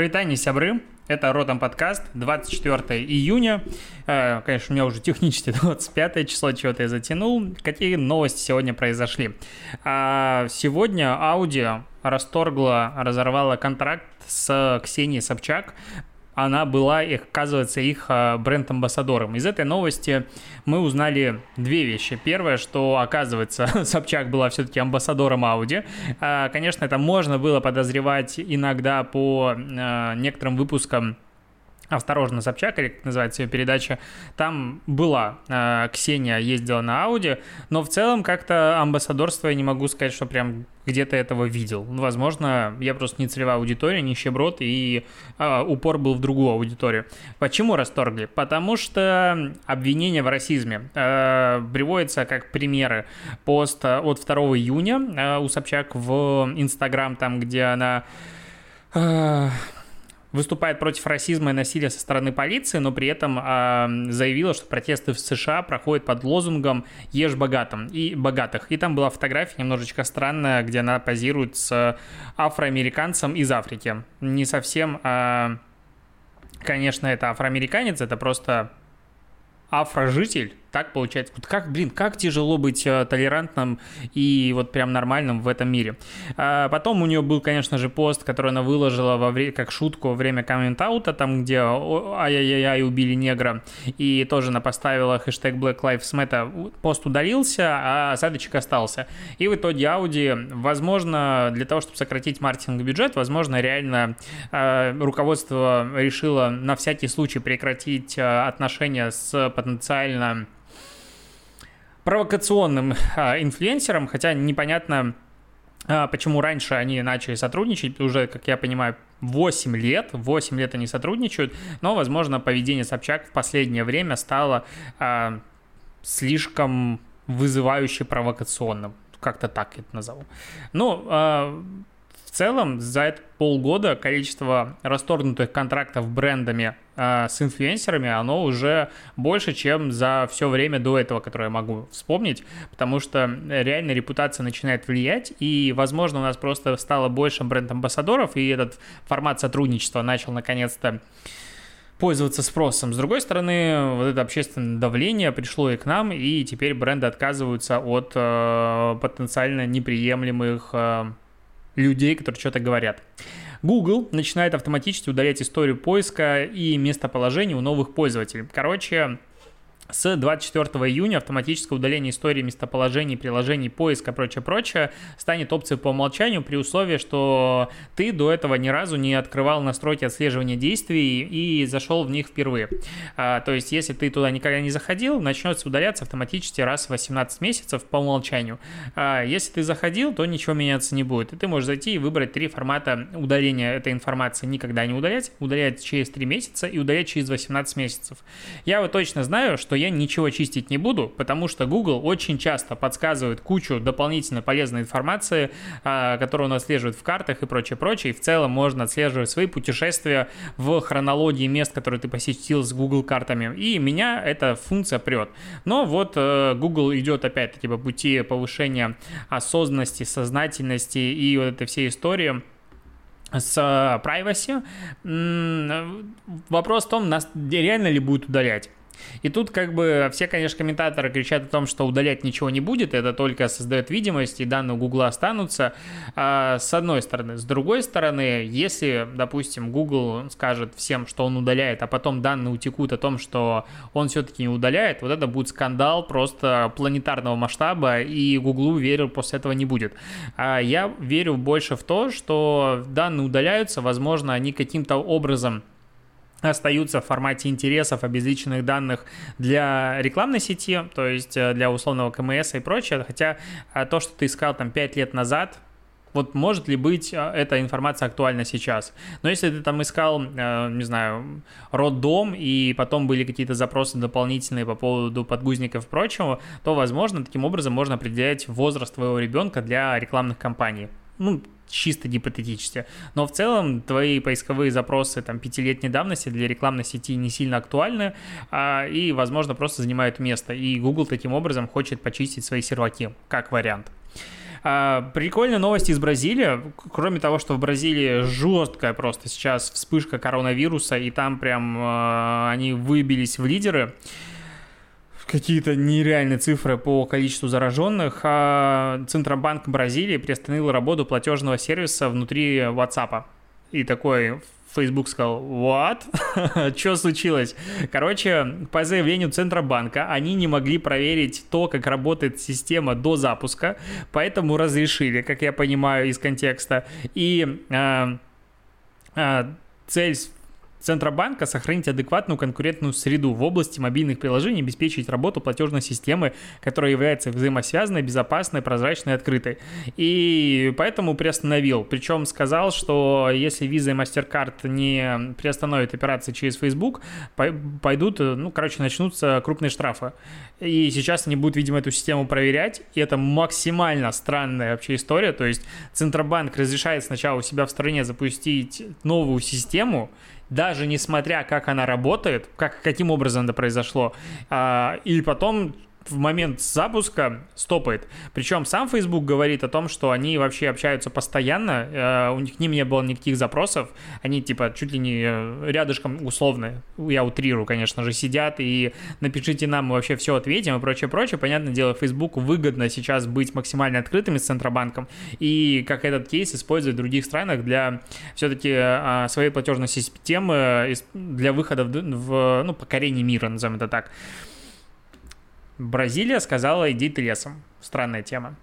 [0.00, 0.80] Привитание, сябры!
[1.08, 3.62] Это Ротом подкаст, 24 июня.
[4.06, 7.54] Э, конечно, у меня уже технически 25 число, чего-то я затянул.
[7.60, 9.36] Какие новости сегодня произошли?
[9.84, 15.74] А, сегодня Audi расторгла, разорвала контракт с Ксенией Собчак
[16.34, 19.34] она была, оказывается, их а, бренд-амбассадором.
[19.36, 20.26] Из этой новости
[20.64, 22.18] мы узнали две вещи.
[22.22, 25.84] Первое, что, оказывается, Собчак была все-таки амбассадором Audi.
[26.20, 31.16] А, конечно, это можно было подозревать иногда по а, некоторым выпускам
[31.90, 33.98] «Осторожно, Собчак», или как называется ее передача,
[34.36, 37.36] там была э, Ксения ездила на Ауди,
[37.68, 41.84] но в целом как-то амбассадорство я не могу сказать, что прям где-то этого видел.
[41.84, 45.04] Ну, возможно, я просто не целевая аудитория, нищеброд, и
[45.38, 47.06] э, упор был в другую аудиторию.
[47.38, 48.26] Почему расторгли?
[48.26, 53.04] Потому что обвинение в расизме э, приводится как примеры.
[53.44, 58.04] Пост от 2 июня э, у Собчак в Инстаграм, там, где она...
[58.94, 59.48] Э,
[60.32, 65.12] выступает против расизма и насилия со стороны полиции, но при этом э, заявила, что протесты
[65.12, 68.70] в США проходят под лозунгом «Ешь богатым» и «богатых».
[68.70, 71.98] И там была фотография немножечко странная, где она позирует с
[72.36, 74.02] афроамериканцем из Африки.
[74.20, 75.56] Не совсем, э,
[76.62, 78.70] конечно, это афроамериканец, это просто
[79.70, 81.32] афрожитель, так получается.
[81.36, 83.78] Вот как, блин, как тяжело быть э, толерантным
[84.14, 85.96] и вот прям нормальным в этом мире.
[86.36, 90.08] А потом у нее был, конечно же, пост, который она выложила во время, как шутку
[90.08, 93.62] во время коммент-аута, там, где ай-яй-яй, убили негра,
[93.98, 96.72] и тоже она поставила хэштег Black Lives Matter.
[96.82, 99.06] Пост удалился, а осадочек остался.
[99.38, 104.16] И в итоге Audi, возможно, для того, чтобы сократить маркетинговый бюджет, возможно, реально
[104.52, 110.46] э, руководство решило на всякий случай прекратить э, отношения с потенциально
[112.10, 115.14] провокационным а, инфлюенсером, хотя непонятно,
[115.86, 120.88] а, почему раньше они начали сотрудничать, уже, как я понимаю, 8 лет, 8 лет они
[120.88, 124.64] сотрудничают, но, возможно, поведение Собчак в последнее время стало
[124.98, 125.38] а,
[126.02, 126.98] слишком
[127.28, 130.24] вызывающе провокационным, как-то так это назову.
[130.72, 131.62] Ну, а,
[132.30, 139.52] в целом, за это полгода количество расторгнутых контрактов брендами э, с инфлюенсерами, оно уже больше,
[139.52, 144.86] чем за все время до этого, которое я могу вспомнить, потому что реально репутация начинает
[144.86, 151.00] влиять, и, возможно, у нас просто стало больше бренд-амбассадоров, и этот формат сотрудничества начал наконец-то
[151.98, 152.94] пользоваться спросом.
[152.94, 157.80] С другой стороны, вот это общественное давление пришло и к нам, и теперь бренды отказываются
[157.80, 161.10] от э, потенциально неприемлемых э,
[161.76, 163.02] людей, которые что-то говорят.
[163.62, 168.46] Google начинает автоматически удалять историю поиска и местоположение у новых пользователей.
[168.52, 169.18] Короче,
[169.92, 176.42] с 24 июня автоматическое удаление истории местоположений, приложений, поиска, прочее, прочее станет опцией по умолчанию
[176.42, 182.04] при условии, что ты до этого ни разу не открывал настройки отслеживания действий и зашел
[182.04, 182.68] в них впервые.
[183.16, 187.40] А, то есть, если ты туда никогда не заходил, начнется удаляться автоматически раз в 18
[187.40, 188.58] месяцев по умолчанию.
[188.94, 191.32] А, если ты заходил, то ничего меняться не будет.
[191.32, 194.46] И ты можешь зайти и выбрать три формата удаления этой информации.
[194.46, 198.18] Никогда не удалять, удалять через 3 месяца и удалять через 18 месяцев.
[198.64, 202.76] Я вот точно знаю, что я ничего чистить не буду, потому что Google очень часто
[202.76, 205.50] подсказывает кучу дополнительно полезной информации,
[205.84, 208.12] а, которую он отслеживает в картах и прочее, прочее.
[208.12, 213.58] В целом можно отслеживать свои путешествия в хронологии мест, которые ты посетил с Google картами.
[213.58, 215.30] И меня эта функция прет.
[215.64, 218.96] Но вот э, Google идет опять-таки по пути повышения
[219.28, 222.42] осознанности, сознательности и вот этой всей истории
[223.32, 223.56] с
[224.04, 224.62] privacy.
[226.48, 228.70] Вопрос в том, нас реально ли будет удалять.
[229.22, 232.94] И тут как бы все, конечно, комментаторы кричат о том, что удалять ничего не будет,
[232.94, 235.74] это только создает видимость, и данные Гугла останутся,
[236.16, 237.36] а, с одной стороны.
[237.36, 242.92] С другой стороны, если, допустим, Google скажет всем, что он удаляет, а потом данные утекут
[242.92, 248.38] о том, что он все-таки не удаляет, вот это будет скандал просто планетарного масштаба, и
[248.38, 249.94] Гуглу верил после этого не будет.
[250.36, 255.62] А я верю больше в то, что данные удаляются, возможно, они каким-то образом
[256.42, 259.04] остаются в формате интересов, обезличенных данных
[259.38, 263.38] для рекламной сети, то есть э, для условного КМС и прочее, хотя
[263.74, 265.58] э, то, что ты искал там 5 лет назад,
[266.12, 268.92] вот может ли быть э, эта информация актуальна сейчас?
[269.22, 274.74] Но если ты там искал, не знаю, роддом, и потом были какие-то запросы дополнительные по
[274.74, 280.38] поводу подгузников и прочего, то, возможно, таким образом можно определять возраст твоего ребенка для рекламных
[280.38, 280.88] кампаний
[281.18, 282.86] Ну, чисто гипотетически.
[283.14, 288.14] Но в целом твои поисковые запросы там пятилетней давности для рекламной сети не сильно актуальны
[288.50, 290.52] а, и, возможно, просто занимают место.
[290.52, 293.90] И Google таким образом хочет почистить свои серваки, как вариант.
[294.62, 296.60] А, прикольная новость из Бразилии.
[296.92, 302.74] Кроме того, что в Бразилии жесткая просто сейчас вспышка коронавируса, и там прям а, они
[302.74, 303.94] выбились в лидеры
[305.30, 313.24] какие-то нереальные цифры по количеству зараженных, а Центробанк Бразилии приостановил работу платежного сервиса внутри WhatsApp.
[313.70, 314.40] И такой
[314.74, 316.02] Facebook сказал, what?
[316.76, 317.54] Что случилось?
[317.92, 323.76] Короче, по заявлению Центробанка, они не могли проверить то, как работает система до запуска,
[324.12, 326.86] поэтому разрешили, как я понимаю из контекста.
[327.14, 328.18] И э,
[329.14, 329.44] э,
[329.86, 330.16] цель
[330.80, 337.30] Центробанка сохранить адекватную конкурентную среду в области мобильных приложений, обеспечить работу платежной системы, которая является
[337.30, 339.58] взаимосвязанной, безопасной, прозрачной, открытой.
[339.96, 341.84] И поэтому приостановил.
[341.84, 347.02] Причем сказал, что если Visa и MasterCard не приостановят операции через Facebook,
[347.82, 350.12] пойдут, ну, короче, начнутся крупные штрафы.
[350.60, 355.32] И сейчас они будут, видимо, эту систему проверять, и это максимально странная вообще история.
[355.32, 355.62] То есть
[355.92, 360.10] Центробанк разрешает сначала у себя в стране запустить новую систему,
[360.50, 364.12] даже несмотря как она работает, как, каким образом это произошло,
[364.50, 365.74] а, и потом
[366.08, 368.08] в момент запуска стопает.
[368.32, 372.60] Причем сам Facebook говорит о том, что они вообще общаются постоянно, э, у них к
[372.60, 373.90] ним не было никаких запросов,
[374.22, 379.66] они типа чуть ли не э, рядышком условно, я утрирую, конечно же, сидят и напишите
[379.66, 381.38] нам, мы вообще все ответим и прочее, прочее.
[381.38, 385.08] Понятное дело, Facebook выгодно сейчас быть максимально открытыми с Центробанком
[385.38, 388.00] и как этот кейс используют в других странах для
[388.34, 394.10] все-таки э, своей платежной системы для выхода в, в ну, покорение мира, назовем это так.
[395.80, 397.62] Бразилия сказала, иди ты лесом.
[397.80, 398.54] Странная тема.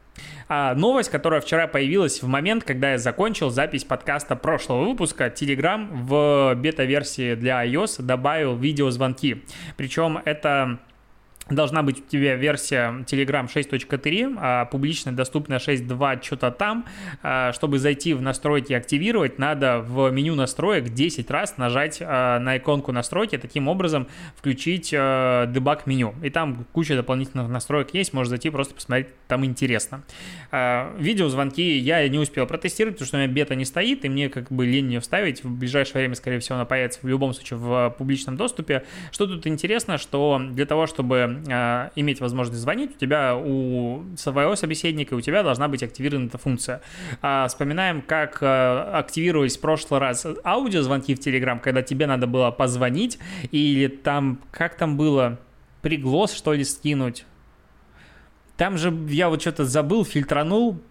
[0.47, 5.87] А, новость, которая вчера появилась в момент, когда я закончил запись подкаста прошлого выпуска, Telegram
[5.91, 9.43] в бета-версии для iOS добавил видеозвонки.
[9.77, 10.79] Причем это
[11.49, 16.85] должна быть у тебя версия Telegram 6.3, а публично доступная 6.2 что-то там.
[17.23, 22.39] А, чтобы зайти в настройки и активировать, надо в меню настроек 10 раз нажать а,
[22.39, 26.13] на иконку настройки, таким образом включить а, дебаг меню.
[26.23, 30.03] И там куча дополнительных настроек есть, можно зайти просто посмотреть, там интересно.
[30.51, 34.51] Видеозвонки я не успел протестировать, потому что у меня бета не стоит, и мне как
[34.51, 35.43] бы лень ее вставить.
[35.43, 38.83] В ближайшее время, скорее всего, она появится в любом случае в публичном доступе.
[39.11, 44.56] Что тут интересно, что для того, чтобы э, иметь возможность звонить, у тебя у своего
[44.56, 46.81] собеседника, у тебя должна быть активирована эта функция.
[47.22, 52.51] А, вспоминаем, как э, активировались в прошлый раз аудиозвонки в Telegram, когда тебе надо было
[52.51, 53.19] позвонить,
[53.51, 55.39] или там, как там было,
[55.81, 57.25] приглас, что ли, скинуть.
[58.57, 60.81] Там же я вот что-то забыл, фильтранул,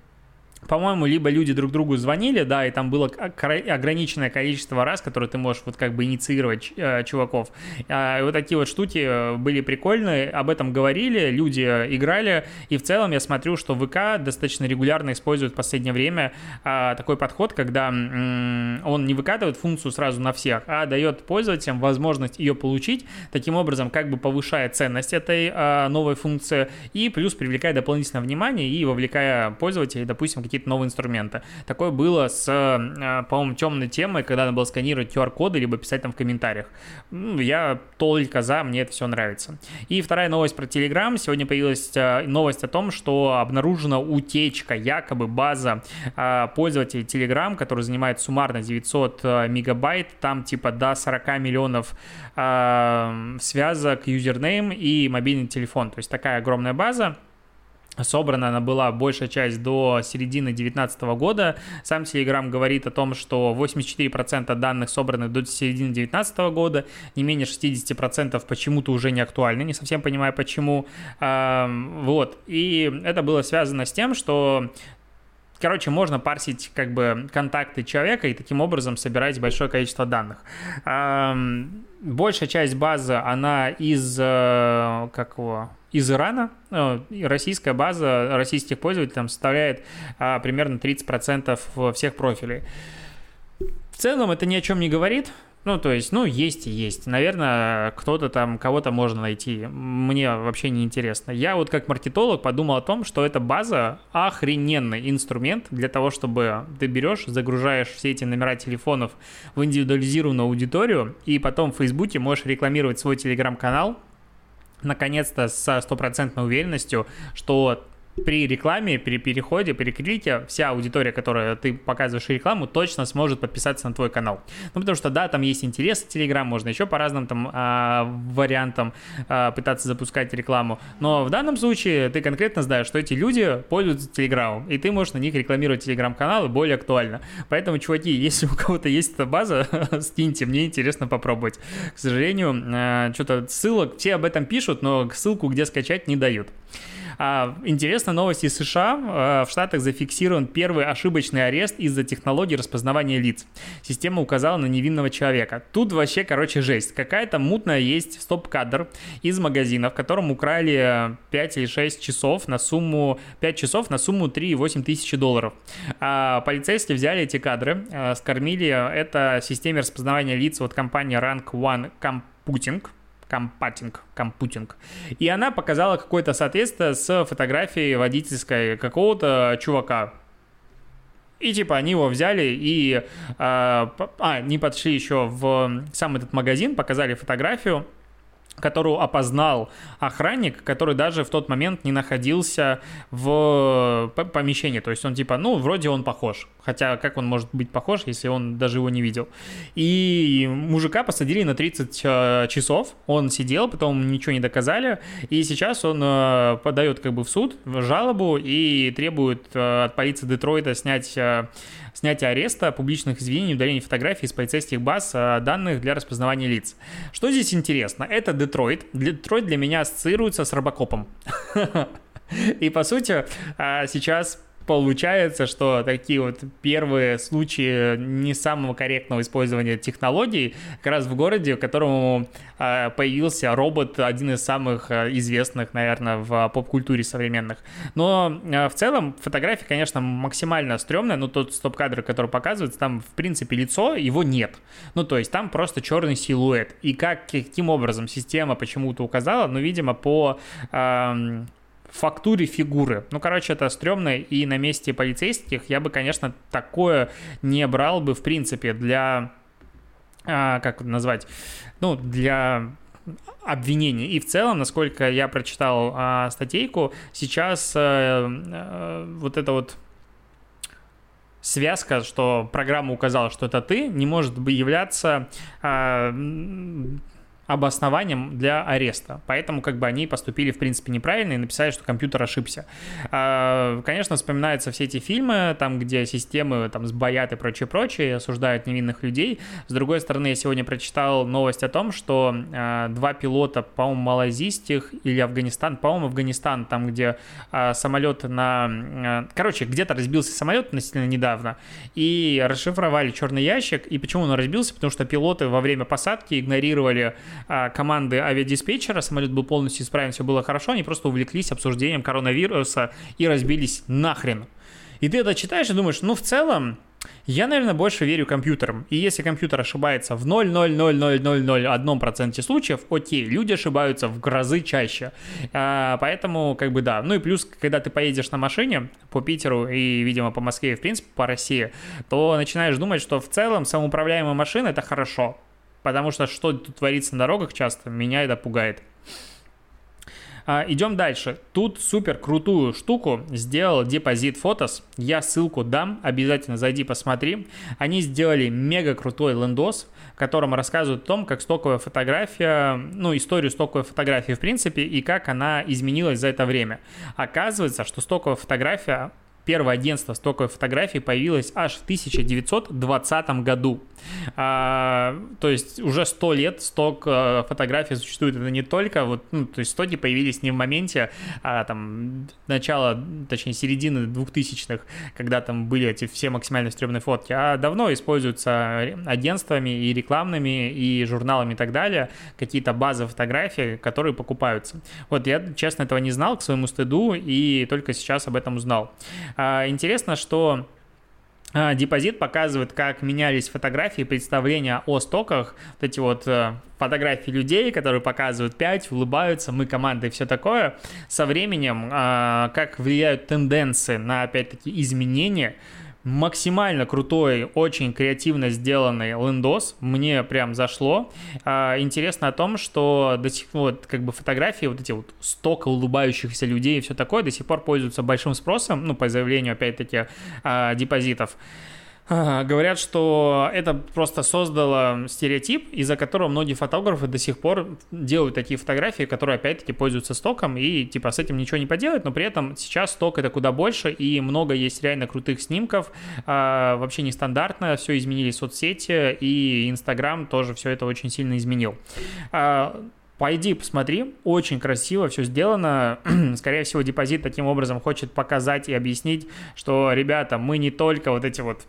[0.69, 5.39] по-моему, либо люди друг другу звонили, да, и там было ограниченное количество раз, которые ты
[5.39, 7.51] можешь вот как бы инициировать э, чуваков.
[7.89, 12.83] А, вот такие вот штуки э, были прикольные, об этом говорили, люди играли, и в
[12.83, 16.33] целом я смотрю, что ВК достаточно регулярно использует в последнее время
[16.65, 21.81] а, такой подход, когда м- он не выкатывает функцию сразу на всех, а дает пользователям
[21.81, 27.35] возможность ее получить, таким образом как бы повышая ценность этой а, новой функции и плюс
[27.35, 31.43] привлекая дополнительное внимание и вовлекая пользователей, допустим, какие-то новые инструменты.
[31.67, 36.13] Такое было с, э, по-моему, темной темой, когда надо было сканировать QR-коды, либо писать там
[36.13, 36.67] в комментариях.
[37.11, 39.59] Я только за, мне это все нравится.
[39.89, 41.17] И вторая новость про Telegram.
[41.19, 45.83] Сегодня появилась э, новость о том, что обнаружена утечка, якобы база
[46.17, 51.95] э, пользователей Telegram, который занимает суммарно 900 мегабайт, там типа до 40 миллионов
[53.41, 55.91] связок, юзернейм и мобильный телефон.
[55.91, 57.17] То есть такая огромная база.
[58.03, 61.57] Собрана она была большая часть до середины 2019 года.
[61.83, 66.85] Сам Telegram говорит о том, что 84% данных собраны до середины 2019 года,
[67.15, 70.87] не менее 60% почему-то уже не актуальны, не совсем понимаю почему.
[71.21, 72.39] Вот.
[72.47, 74.71] И это было связано с тем, что
[75.59, 80.39] Короче, можно парсить как бы контакты человека и таким образом собирать большое количество данных.
[82.01, 86.51] Большая часть базы, она из, э, как его, из Ирана.
[86.71, 89.83] Э, российская база российских пользователей там составляет
[90.19, 92.63] а, примерно 30% всех профилей.
[93.91, 95.33] В целом это ни о чем не говорит.
[95.65, 97.09] Ну, то есть, ну, есть и есть.
[97.09, 99.67] Наверное, кто-то там, кого-то можно найти.
[99.67, 101.33] Мне вообще не интересно.
[101.33, 106.67] Я вот как маркетолог подумал о том, что эта база охрененный инструмент для того, чтобы
[106.79, 109.11] ты берешь, загружаешь все эти номера телефонов
[109.57, 113.99] в индивидуализированную аудиторию, и потом в Фейсбуке можешь рекламировать свой телеграм-канал,
[114.87, 117.85] наконец-то со стопроцентной уверенностью, что
[118.25, 123.89] при рекламе, при переходе, при клике вся аудитория, которая ты показываешь рекламу, точно сможет подписаться
[123.89, 124.41] на твой канал.
[124.75, 128.93] Ну, потому что, да, там есть интерес Telegram, можно еще по разным там а, вариантам
[129.29, 130.79] а, пытаться запускать рекламу.
[131.01, 135.15] Но в данном случае ты конкретно знаешь, что эти люди пользуются Telegram, и ты можешь
[135.15, 137.21] на них рекламировать Telegram-каналы более актуально.
[137.49, 139.69] Поэтому, чуваки, если у кого-то есть эта база,
[140.01, 141.59] скиньте, мне интересно попробовать.
[141.95, 146.49] К сожалению, а, что-то ссылок, все об этом пишут, но ссылку, где скачать, не дают.
[147.19, 148.99] А, интересная новость из США.
[149.01, 153.47] А, в Штатах зафиксирован первый ошибочный арест из-за технологии распознавания лиц.
[153.83, 155.63] Система указала на невинного человека.
[155.73, 156.95] Тут вообще, короче, жесть.
[156.95, 158.89] Какая-то мутная есть стоп-кадр
[159.23, 164.29] из магазина, в котором украли 5 или 6 часов на сумму 5 часов на сумму
[164.29, 165.55] 3,8 тысячи долларов.
[166.01, 171.91] А полицейские взяли эти кадры, а, скормили это системе распознавания лиц от компании Rank One
[172.01, 172.83] Computing,
[173.29, 174.77] компатинг, компутинг.
[175.19, 180.15] И она показала какое-то соответствие с фотографией водительской какого-то чувака.
[181.39, 182.95] И типа они его взяли и...
[182.95, 183.03] Э,
[183.39, 187.87] а, не подошли еще в сам этот магазин, показали фотографию,
[188.57, 194.81] которую опознал охранник, который даже в тот момент не находился в помещении.
[194.81, 196.49] То есть он типа, ну, вроде он похож.
[196.65, 199.29] Хотя как он может быть похож, если он даже его не видел?
[199.75, 202.95] И мужика посадили на 30 э, часов.
[203.07, 204.99] Он сидел, потом ничего не доказали.
[205.31, 210.27] И сейчас он э, подает как бы в суд жалобу и требует э, от полиции
[210.27, 211.17] Детройта снять
[211.97, 216.77] снятие ареста, публичных извинений, удаление фотографий из полицейских баз а, данных для распознавания лиц.
[217.11, 218.05] Что здесь интересно?
[218.05, 218.85] Это Детройт.
[218.93, 221.09] Детройт для меня ассоциируется с Робокопом.
[222.61, 223.25] И по сути
[223.57, 231.07] а, сейчас получается, что такие вот первые случаи не самого корректного использования технологий как раз
[231.07, 237.05] в городе, в котором а, появился робот, один из самых а, известных, наверное, в поп-культуре
[237.05, 237.59] современных.
[237.95, 243.15] Но а, в целом фотография, конечно, максимально стрёмная, но тот стоп-кадр, который показывается, там, в
[243.15, 244.57] принципе, лицо, его нет.
[244.95, 246.75] Ну, то есть там просто черный силуэт.
[246.83, 250.39] И как, каким образом система почему-то указала, ну, видимо, по
[251.91, 253.05] фактуре фигуры.
[253.11, 257.11] Ну, короче, это стрёмно, и на месте полицейских я бы, конечно, такое
[257.43, 259.33] не брал бы, в принципе, для...
[260.25, 261.27] А, как назвать?
[261.81, 262.73] Ну, для
[263.45, 264.07] обвинений.
[264.07, 269.77] И в целом, насколько я прочитал а, статейку, сейчас а, а, вот это вот
[271.41, 275.29] связка, что программа указала, что это ты, не может являться
[275.63, 276.13] а,
[277.47, 279.21] обоснованием для ареста.
[279.27, 282.67] Поэтому как бы они поступили в принципе неправильно и написали, что компьютер ошибся.
[283.11, 289.03] А, конечно, вспоминаются все эти фильмы, там, где системы там сбоят и прочее-прочее, осуждают невинных
[289.03, 289.41] людей.
[289.69, 294.95] С другой стороны, я сегодня прочитал новость о том, что а, два пилота, по-моему, малазийских
[295.05, 297.17] или Афганистан, по-моему, Афганистан, там, где
[297.53, 299.27] а, самолет на...
[299.35, 301.57] Короче, где-то разбился самолет относительно недавно,
[301.95, 303.87] и расшифровали черный ящик.
[303.87, 304.75] И почему он разбился?
[304.75, 307.15] Потому что пилоты во время посадки игнорировали
[307.47, 313.29] команды авиадиспетчера, самолет был полностью исправен, все было хорошо, они просто увлеклись обсуждением коронавируса и
[313.29, 314.47] разбились нахрен.
[315.01, 316.79] И ты это читаешь и думаешь, ну в целом,
[317.27, 318.85] я, наверное, больше верю компьютерам.
[318.91, 325.13] И если компьютер ошибается в 0,00001% случаев, окей, люди ошибаются в грозы чаще.
[325.53, 327.03] А, поэтому, как бы, да.
[327.03, 330.81] Ну и плюс, когда ты поедешь на машине по Питеру и, видимо, по Москве, в
[330.81, 331.73] принципе, по России,
[332.09, 335.37] то начинаешь думать, что в целом самоуправляемая машина— это хорошо
[335.87, 338.83] потому что что тут творится на дорогах часто, меня это пугает.
[340.45, 341.39] А, идем дальше.
[341.53, 344.83] Тут супер крутую штуку сделал Депозит Фотос.
[344.97, 347.47] Я ссылку дам, обязательно зайди посмотри.
[347.79, 353.53] Они сделали мега крутой лендос, в котором рассказывают о том, как стоковая фотография, ну, историю
[353.53, 356.81] стоковой фотографии в принципе, и как она изменилась за это время.
[357.15, 359.13] Оказывается, что стоковая фотография
[359.47, 363.81] Первое агентство стоковой фотографии появилось аж в 1920 году.
[364.35, 368.37] А, то есть уже 100 лет сток а, фотографий существует.
[368.37, 371.11] Это не только вот, ну, то есть стоки появились не в моменте,
[371.43, 374.85] а там начала, точнее середины 2000-х,
[375.17, 381.05] когда там были эти все максимально стрёмные фотки, а давно используются агентствами и рекламными, и
[381.05, 384.81] журналами и так далее, какие-то базы фотографий, которые покупаются.
[385.09, 388.93] Вот я, честно, этого не знал к своему стыду, и только сейчас об этом узнал.
[389.37, 390.67] А, интересно, что
[391.53, 397.71] а, Депозит показывает, как менялись фотографии, представления о стоках, вот эти вот э, фотографии людей,
[397.73, 400.77] которые показывают 5, улыбаются, мы команда и все такое.
[401.09, 405.57] Со временем, а, как влияют тенденции на, опять-таки, изменения,
[406.07, 409.77] максимально крутой, очень креативно сделанный лендос.
[409.81, 411.13] Мне прям зашло.
[411.45, 415.13] А, интересно о том, что до сих пор вот, как бы фотографии, вот эти вот
[415.19, 419.55] сток улыбающихся людей и все такое до сих пор пользуются большим спросом, ну, по заявлению,
[419.55, 420.07] опять-таки,
[420.45, 421.37] а, депозитов.
[422.09, 428.59] Говорят, что это просто создало стереотип, из-за которого многие фотографы до сих пор делают такие
[428.59, 432.57] фотографии, которые опять-таки пользуются стоком, и типа с этим ничего не поделать, но при этом
[432.57, 435.91] сейчас сток это куда больше, и много есть реально крутых снимков,
[436.27, 441.75] а, вообще нестандартно, все изменили соцсети, и Инстаграм тоже все это очень сильно изменил.
[442.31, 442.85] А,
[443.19, 445.99] Пойди, посмотри, очень красиво все сделано.
[446.37, 451.25] Скорее всего, депозит таким образом хочет показать и объяснить, что, ребята, мы не только вот
[451.25, 451.67] эти вот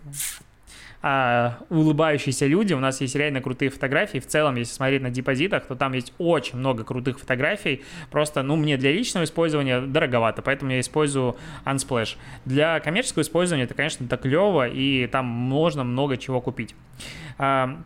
[1.02, 4.18] а, улыбающиеся люди, у нас есть реально крутые фотографии.
[4.18, 7.84] В целом, если смотреть на депозитах, то там есть очень много крутых фотографий.
[8.12, 12.18] Просто, ну, мне для личного использования дороговато, поэтому я использую Unsplash.
[12.44, 16.76] Для коммерческого использования это, конечно, так клево, и там можно много чего купить.
[17.38, 17.82] А,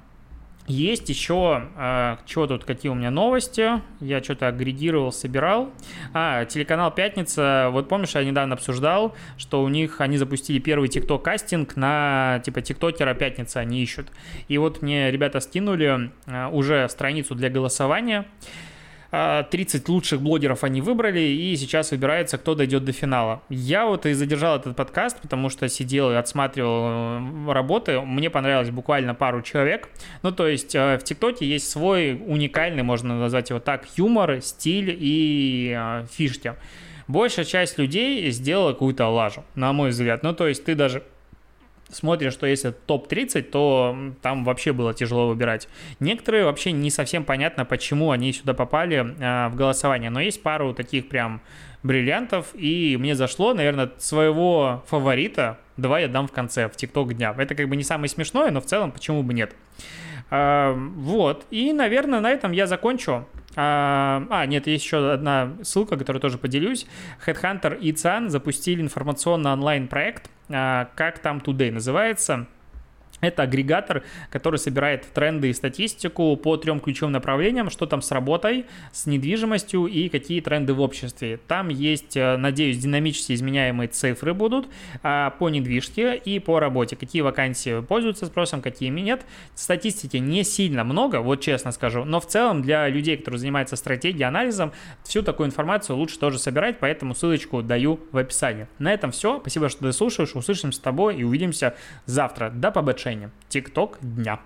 [0.67, 5.71] есть еще, а, что тут, какие у меня новости, я что-то агрегировал, собирал.
[6.13, 11.75] А, телеканал «Пятница», вот помнишь, я недавно обсуждал, что у них, они запустили первый тикток-кастинг
[11.75, 14.07] на, типа, тиктокера «Пятница» они ищут.
[14.47, 18.25] И вот мне ребята скинули э, уже страницу для голосования,
[19.11, 23.41] 30 а, лучших блогеров они выбрали, и сейчас выбирается, кто дойдет до финала.
[23.49, 27.99] Я вот и задержал этот подкаст, потому что сидел и отсматривал э, работы.
[27.99, 29.89] Мне понравилось буквально пару человек.
[30.23, 34.95] Ну, то есть э, в ТикТоке есть свой уникальный, можно назвать его так, юмор, стиль
[34.97, 36.53] и э, фишки.
[37.09, 40.23] Большая часть людей сделала какую-то лажу, на мой взгляд.
[40.23, 41.03] Ну, то есть ты даже
[41.91, 45.67] смотришь, что если топ-30, то там вообще было тяжело выбирать.
[45.99, 50.73] Некоторые вообще не совсем понятно, почему они сюда попали э, в голосование, но есть пару
[50.73, 51.41] таких прям
[51.83, 57.33] бриллиантов, и мне зашло, наверное, своего фаворита, давай я дам в конце, в ТикТок дня.
[57.37, 59.55] Это как бы не самое смешное, но в целом почему бы нет.
[60.29, 63.25] А, вот, и, наверное, на этом я закончу.
[63.55, 66.87] А, а, нет, есть еще одна ссылка, которую тоже поделюсь.
[67.25, 70.40] Headhunter и ЦАН запустили информационно онлайн-проект, а,
[70.95, 72.47] как там Today называется.
[73.21, 78.65] Это агрегатор, который собирает тренды и статистику по трем ключевым направлениям, что там с работой,
[78.91, 81.39] с недвижимостью и какие тренды в обществе.
[81.47, 84.67] Там есть, э, надеюсь, динамически изменяемые цифры будут
[85.03, 86.95] а, по недвижке и по работе.
[86.95, 89.25] Какие вакансии пользуются спросом, какие нет.
[89.55, 94.23] Статистики не сильно много, вот честно скажу, но в целом для людей, которые занимаются стратегией,
[94.23, 94.71] анализом,
[95.03, 98.67] всю такую информацию лучше тоже собирать, поэтому ссылочку даю в описании.
[98.79, 99.39] На этом все.
[99.39, 100.35] Спасибо, что ты слушаешь.
[100.35, 102.49] Услышимся с тобой и увидимся завтра.
[102.49, 103.31] До побольше решением.
[103.49, 104.39] ТикТок дня.